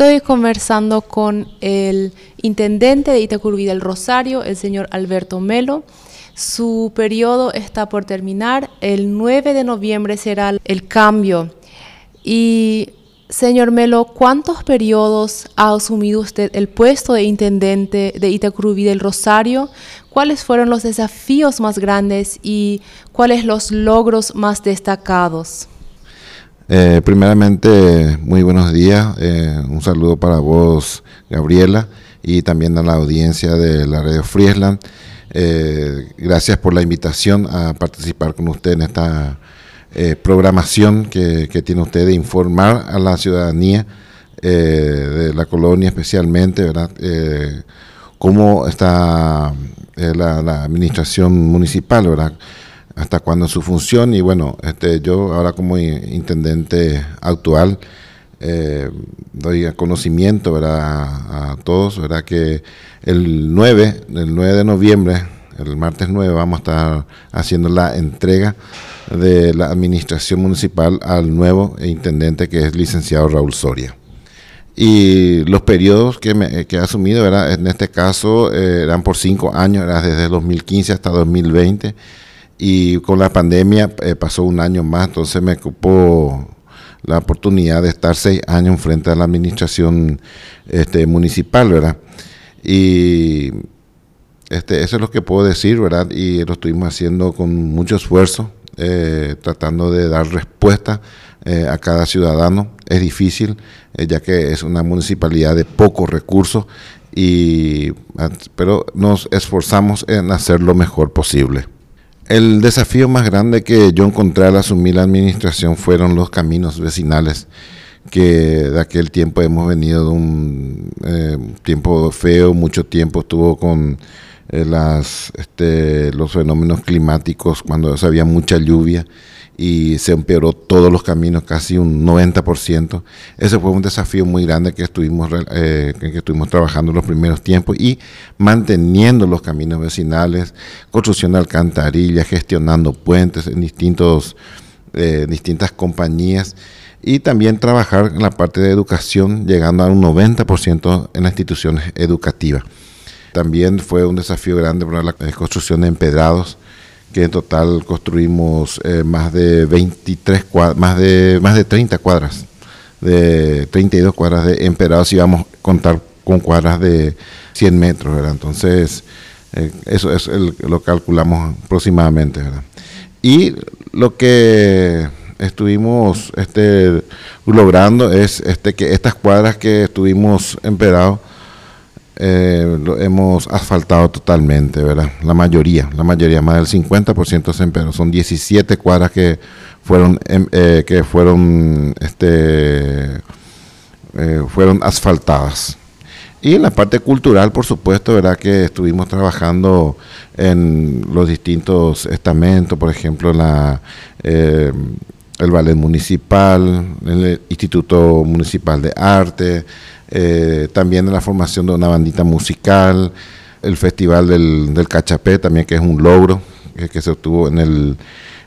[0.00, 5.82] Estoy conversando con el intendente de Itacurubí del Rosario, el señor Alberto Melo.
[6.32, 8.70] Su periodo está por terminar.
[8.80, 11.54] El 9 de noviembre será el cambio.
[12.24, 12.94] Y,
[13.28, 19.68] señor Melo, ¿cuántos periodos ha asumido usted el puesto de intendente de Itacurubí del Rosario?
[20.08, 22.80] ¿Cuáles fueron los desafíos más grandes y
[23.12, 25.68] cuáles los logros más destacados?
[26.72, 29.16] Eh, primeramente, muy buenos días.
[29.18, 31.88] Eh, un saludo para vos, Gabriela,
[32.22, 34.78] y también a la audiencia de la Radio Friesland.
[35.32, 39.36] Eh, gracias por la invitación a participar con usted en esta
[40.22, 43.84] programación que, tiene usted de informar a la ciudadanía
[44.40, 46.92] de la colonia especialmente, ¿verdad?
[48.16, 49.52] cómo está
[49.96, 52.32] la, la, administración municipal, ¿verdad?
[53.00, 57.78] Hasta cuándo su función y bueno, este, yo ahora como intendente actual
[58.40, 58.90] eh,
[59.32, 62.24] doy conocimiento A, todos, ¿verdad?
[62.24, 62.62] que
[63.02, 65.22] el 9, el 9 de noviembre,
[65.58, 68.54] el martes 9, vamos a estar haciendo la entrega
[69.10, 73.94] de la administración municipal al nuevo intendente que es licenciado Raúl Soria.
[74.76, 77.52] Y los periodos que, me, que asumido, ¿verdad?
[77.52, 81.94] en este caso, eh, eran por cinco años, era desde 2015 hasta 2020
[82.62, 86.46] y con la pandemia eh, pasó un año más, entonces me ocupó
[87.02, 90.20] la oportunidad de estar seis años frente a la administración
[90.68, 91.96] este, municipal, ¿verdad?
[92.62, 93.50] Y
[94.50, 96.10] este, eso es lo que puedo decir, ¿verdad?
[96.10, 101.00] Y lo estuvimos haciendo con mucho esfuerzo, eh, tratando de dar respuesta
[101.46, 102.72] eh, a cada ciudadano.
[102.86, 103.56] Es difícil,
[103.96, 106.66] ya que es una municipalidad de pocos recursos,
[107.14, 107.92] y,
[108.54, 111.64] pero nos esforzamos en hacer lo mejor posible.
[112.30, 117.48] El desafío más grande que yo encontré al asumir la administración fueron los caminos vecinales,
[118.08, 123.98] que de aquel tiempo hemos venido de un eh, tiempo feo, mucho tiempo estuvo con
[124.48, 129.04] eh, las, este, los fenómenos climáticos, cuando había mucha lluvia
[129.62, 133.02] y se empeoró todos los caminos, casi un 90%.
[133.36, 137.42] Ese fue un desafío muy grande que estuvimos, eh, que estuvimos trabajando en los primeros
[137.42, 137.98] tiempos y
[138.38, 140.54] manteniendo los caminos vecinales,
[140.90, 144.34] construcción de alcantarillas, gestionando puentes en distintos,
[144.94, 146.56] eh, distintas compañías
[147.02, 151.92] y también trabajar en la parte de educación, llegando a un 90% en las instituciones
[151.96, 152.62] educativas.
[153.34, 156.56] También fue un desafío grande para la construcción de empedrados
[157.12, 162.44] que en total construimos eh, más de 23 cuadras, más de, más de 30 cuadras,
[163.00, 167.16] de 32 cuadras de emperados y vamos a contar con cuadras de
[167.54, 168.32] 100 metros, ¿verdad?
[168.32, 169.02] Entonces,
[169.52, 172.62] eh, eso es lo calculamos aproximadamente, ¿verdad?
[173.22, 173.54] Y
[173.92, 177.02] lo que estuvimos este,
[177.46, 181.18] logrando es este, que estas cuadras que estuvimos emperados
[182.22, 185.10] eh, lo hemos asfaltado totalmente, ¿verdad?
[185.22, 187.92] La mayoría, la mayoría, más del 50% se empeoró.
[187.92, 189.38] Son 17 cuadras que
[189.82, 193.22] fueron, em, eh, que fueron, este,
[194.18, 195.78] eh, fueron asfaltadas.
[196.42, 198.36] Y en la parte cultural, por supuesto, ¿verdad?
[198.36, 199.96] Que estuvimos trabajando
[200.36, 203.80] en los distintos estamentos, por ejemplo, la,
[204.22, 209.64] el ballet municipal, el Instituto Municipal de Arte,
[210.10, 213.12] eh, también en la formación de una bandita musical,
[213.62, 216.40] el Festival del, del Cachapé también que es un logro
[216.88, 217.96] que, se obtuvo en, el,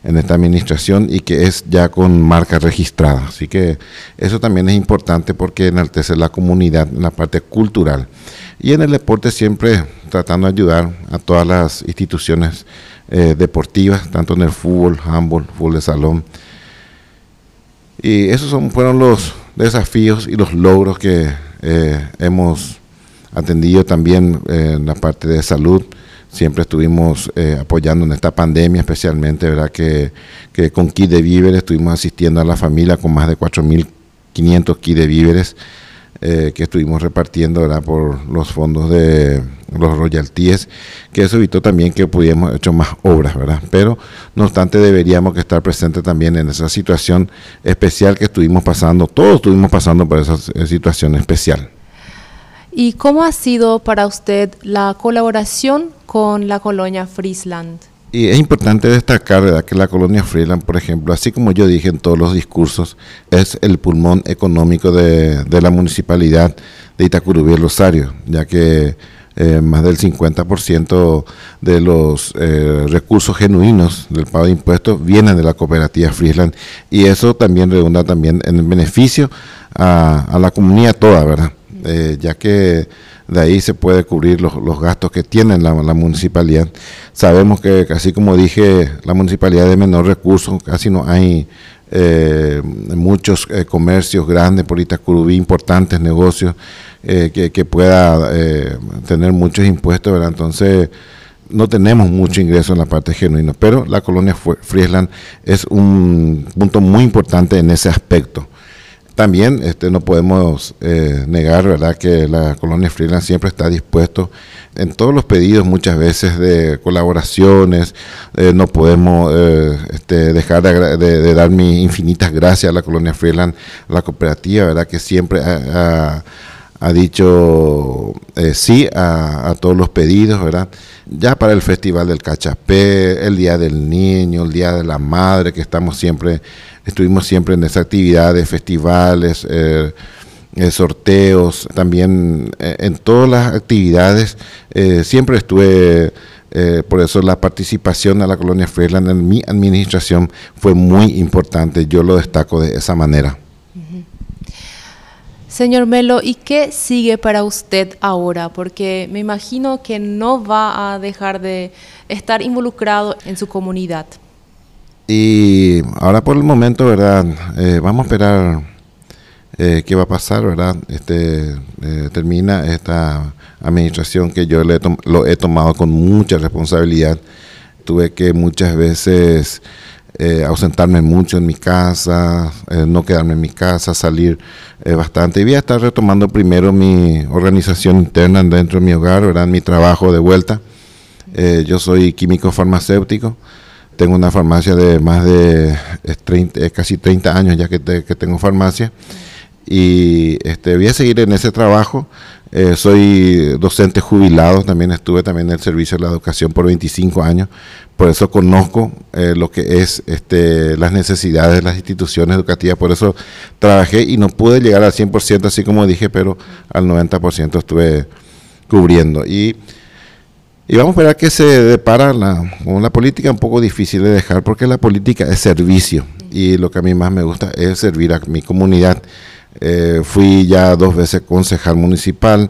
[0.03, 3.27] en esta administración y que es ya con marca registrada.
[3.27, 3.77] Así que
[4.17, 8.07] eso también es importante porque enaltece la comunidad en la parte cultural.
[8.59, 12.65] Y en el deporte siempre tratando de ayudar a todas las instituciones
[13.09, 16.23] eh, deportivas, tanto en el fútbol, handball, fútbol de salón.
[18.01, 21.31] Y esos son, fueron los desafíos y los logros que
[21.63, 22.77] eh, hemos
[23.33, 25.83] atendido también eh, en la parte de salud.
[26.29, 29.71] Siempre estuvimos eh, apoyando en esta pandemia, especialmente, ¿verdad?
[29.71, 30.11] Que,
[30.51, 34.97] que con kit de víveres estuvimos asistiendo a la familia con más de 4.500 kit
[34.97, 35.55] de víveres
[36.23, 37.83] que estuvimos repartiendo ¿verdad?
[37.83, 39.43] por los fondos de
[39.77, 40.69] los royalties,
[41.11, 43.61] que eso evitó también que pudiéramos hecho más obras, ¿verdad?
[43.71, 43.97] Pero
[44.35, 47.29] no obstante deberíamos que estar presentes también en esa situación
[47.63, 51.69] especial que estuvimos pasando, todos estuvimos pasando por esa situación especial.
[52.71, 57.92] ¿Y cómo ha sido para usted la colaboración con la colonia Friesland?
[58.13, 59.65] Y es importante destacar ¿verdad?
[59.65, 62.95] que la colonia Friesland, por ejemplo, así como yo dije en todos los discursos,
[63.31, 66.55] es el pulmón económico de, de la municipalidad
[66.95, 68.95] de Itacurubí y Rosario, ya que
[69.35, 71.25] eh, más del 50%
[71.59, 76.53] de los eh, recursos genuinos del pago de impuestos vienen de la cooperativa Friesland
[76.91, 79.31] y eso también redunda también en el beneficio
[79.73, 81.51] a, la comunidad toda, ¿verdad?
[81.83, 82.87] Eh, ya que
[83.27, 86.67] de ahí se puede cubrir los, gastos que tiene la, municipalidad.
[87.13, 91.47] Sabemos que, así como dije, la municipalidad de menor recursos, casi no hay
[92.95, 96.55] muchos comercios grandes por Itacurubí, importantes negocios,
[97.05, 100.25] eh, que, pueda eh, tener muchos impuestos.
[100.25, 100.89] Entonces,
[101.49, 105.09] no tenemos mucho ingreso en la parte genuina, pero la colonia Friesland
[105.43, 108.47] es un punto muy importante en ese aspecto.
[109.15, 111.95] También este, no podemos eh, negar ¿verdad?
[111.95, 114.31] que la colonia Friesland siempre está dispuesto
[114.75, 117.93] en todos los pedidos muchas veces de colaboraciones.
[118.55, 119.31] no podemos
[119.91, 123.53] este, dejar de, dar mis infinitas gracias a la colonia Freeland,
[123.87, 124.87] a la cooperativa, ¿verdad?
[124.87, 126.23] que siempre ha ha
[126.91, 130.67] dicho eh, sí a, todos los pedidos, ¿verdad?
[131.05, 135.53] Ya para el Festival del Cachapé, el Día del Niño, el Día de la Madre,
[135.53, 136.41] que estamos siempre,
[136.85, 139.93] estuvimos siempre en esas actividades, festivales, eh,
[140.55, 144.37] eh, sorteos, también en todas las actividades,
[145.03, 146.13] siempre estuve...
[146.87, 152.03] por eso la participación a la colonia Freeland en mi administración fue muy importante, yo
[152.03, 153.37] lo destaco de esa manera.
[155.53, 158.49] Señor Melo, ¿y qué sigue para usted ahora?
[158.49, 161.71] Porque me imagino que no va a dejar de
[162.09, 164.07] estar involucrado en su comunidad.
[165.07, 167.27] Y ahora por el momento, ¿verdad?
[167.55, 168.61] Eh, vamos a esperar
[169.59, 170.75] eh, qué va a pasar, ¿verdad?
[170.87, 177.19] Este, eh, termina esta administración que yo lo he tomado con mucha responsabilidad.
[177.85, 179.61] Tuve que muchas veces
[180.19, 184.37] eh, ausentarme mucho en mi casa, eh, no quedarme en mi casa, salir
[184.83, 185.41] eh, bastante.
[185.41, 189.47] Y voy a estar retomando primero mi organización interna dentro de mi hogar, ¿verdad?
[189.47, 190.61] mi trabajo de vuelta.
[191.65, 193.35] yo soy químico farmacéutico,
[193.95, 195.75] tengo una farmacia de más de
[196.23, 198.91] 30, casi 30 años ya que, que tengo farmacia.
[199.65, 202.07] Y este, voy a seguir en ese trabajo.
[202.55, 207.23] Eh, soy docente jubilado, también estuve también en el servicio de la educación por 25
[207.23, 207.49] años,
[207.97, 212.91] por eso conozco eh, lo que es este, las necesidades de las instituciones educativas, por
[212.91, 213.15] eso
[213.57, 216.37] trabajé y no pude llegar al 100% así como dije, pero
[216.69, 218.05] al 90% estuve
[218.67, 219.25] cubriendo.
[219.25, 219.55] Y,
[220.67, 224.43] y vamos a esperar que se depara la, una política un poco difícil de dejar,
[224.43, 228.13] porque la política es servicio y lo que a mí más me gusta es servir
[228.13, 229.01] a mi comunidad.
[229.61, 232.49] Eh, fui ya dos veces concejal municipal,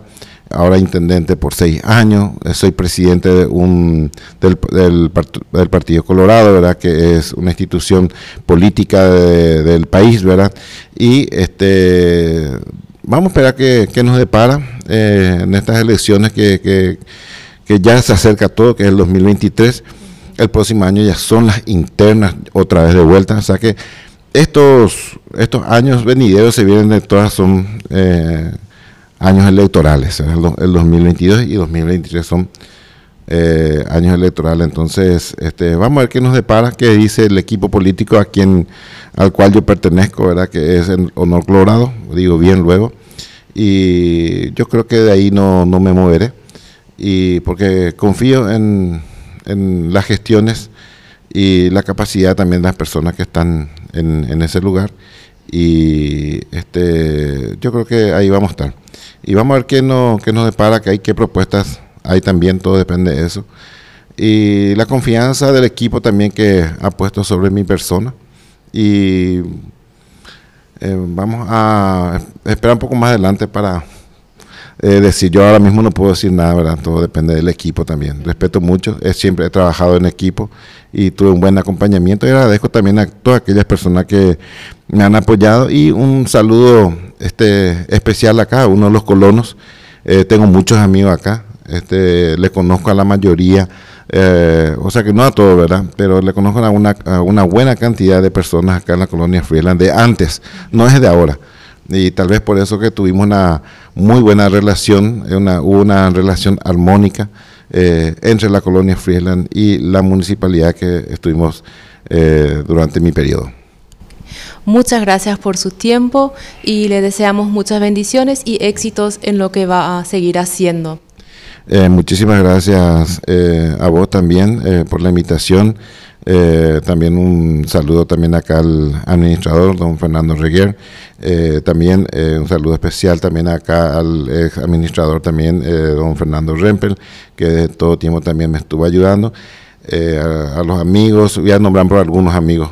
[0.50, 2.32] ahora intendente por seis años.
[2.46, 6.78] Eh, soy presidente de un, del, del, Partido Colorado, ¿verdad?
[6.78, 8.12] que es una institución
[8.46, 10.24] política del país.
[10.24, 10.54] ¿verdad?
[10.98, 12.50] Y este,
[13.04, 17.00] vamos a esperar que, nos depara eh, en estas elecciones que, que,
[17.66, 19.84] que ya se acerca todo, que es el 2023.
[20.38, 23.38] El próximo año ya son las internas otra vez de vuelta.
[23.38, 23.76] O sea que
[24.34, 28.52] estos, estos años venideros se vienen de todas, son eh,
[29.20, 30.20] años electorales.
[30.20, 32.50] El, 2022 y 2023 son
[33.28, 34.68] eh, años electorales.
[34.68, 38.68] Entonces, este, vamos a ver qué nos depara, qué dice el equipo político a quien,
[39.16, 40.50] al cual yo pertenezco, ¿verdad?
[40.50, 42.92] que es el Honor Colorado, digo bien luego.
[43.54, 46.34] Y yo creo que de ahí no, no me moveré.
[46.98, 49.04] Y porque confío en,
[49.46, 50.72] en las gestiones
[51.34, 54.92] y la capacidad también de las personas que están en, ese lugar.
[55.52, 58.76] Y este, yo creo que ahí vamos a estar.
[59.24, 62.60] Y vamos a ver qué, no, qué nos depara, que hay qué propuestas hay también,
[62.60, 63.46] todo depende de eso.
[64.16, 68.14] Y la confianza del equipo también que ha puesto sobre mi persona.
[68.72, 69.40] Y
[70.80, 73.84] eh, vamos a esperar un poco más adelante para
[74.80, 76.78] decir, yo ahora mismo no puedo decir nada, ¿verdad?
[76.82, 78.24] Todo depende del equipo también.
[78.24, 80.50] Respeto mucho, siempre he trabajado en equipo
[80.94, 84.38] y tuve un buen acompañamiento y agradezco también a todas aquellas personas que
[84.88, 89.58] me han apoyado y un saludo este, especial acá, uno de los colonos.
[90.06, 93.68] Eh, tengo muchos amigos acá, este, le conozco a la mayoría,
[94.10, 95.86] eh, o sea que no a todos, ¿verdad?
[95.96, 99.42] Pero le conozco a una, a una buena cantidad de personas acá en la colonia
[99.42, 101.40] Freeland de antes, no es de ahora
[101.90, 103.62] y tal vez por eso que tuvimos una
[103.96, 107.30] muy buena relación, una, una relación armónica
[107.72, 111.64] eh, entre la colonia Friesland y la municipalidad que estuvimos
[112.10, 113.52] eh, durante mi periodo.
[114.66, 119.66] Muchas gracias por su tiempo y le deseamos muchas bendiciones y éxitos en lo que
[119.66, 121.00] va a seguir haciendo.
[121.68, 123.22] Eh, muchísimas gracias
[123.80, 125.78] a vos también por la invitación.
[126.26, 130.78] Eh, también un saludo también acá al administrador, don Fernando Reguer.
[131.22, 136.96] Eh, también eh, un saludo especial también acá al ex administrador también, don Fernando Rempel,
[137.36, 139.34] que de todo tiempo también me estuvo ayudando.
[139.92, 142.70] A, los amigos, voy a nombrar por algunos amigos.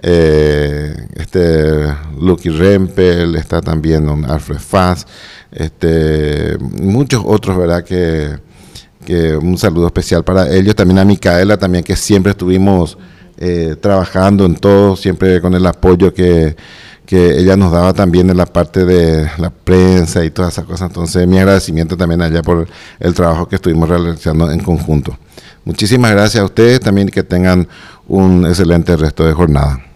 [0.00, 5.04] este Lucky Rempel, está también don Alfred Faz,
[5.50, 7.84] este, muchos otros, ¿verdad?
[9.08, 12.98] Que un saludo especial para ellos, también a Micaela, también que siempre estuvimos
[13.38, 16.54] eh, trabajando en todo, siempre con el apoyo que,
[17.06, 20.88] que ella nos daba también en la parte de la prensa y todas esas cosas.
[20.88, 22.68] Entonces, mi agradecimiento también allá por
[23.00, 25.16] el trabajo que estuvimos realizando en conjunto.
[25.64, 27.66] Muchísimas gracias a ustedes también que tengan
[28.08, 29.87] un excelente resto de jornada.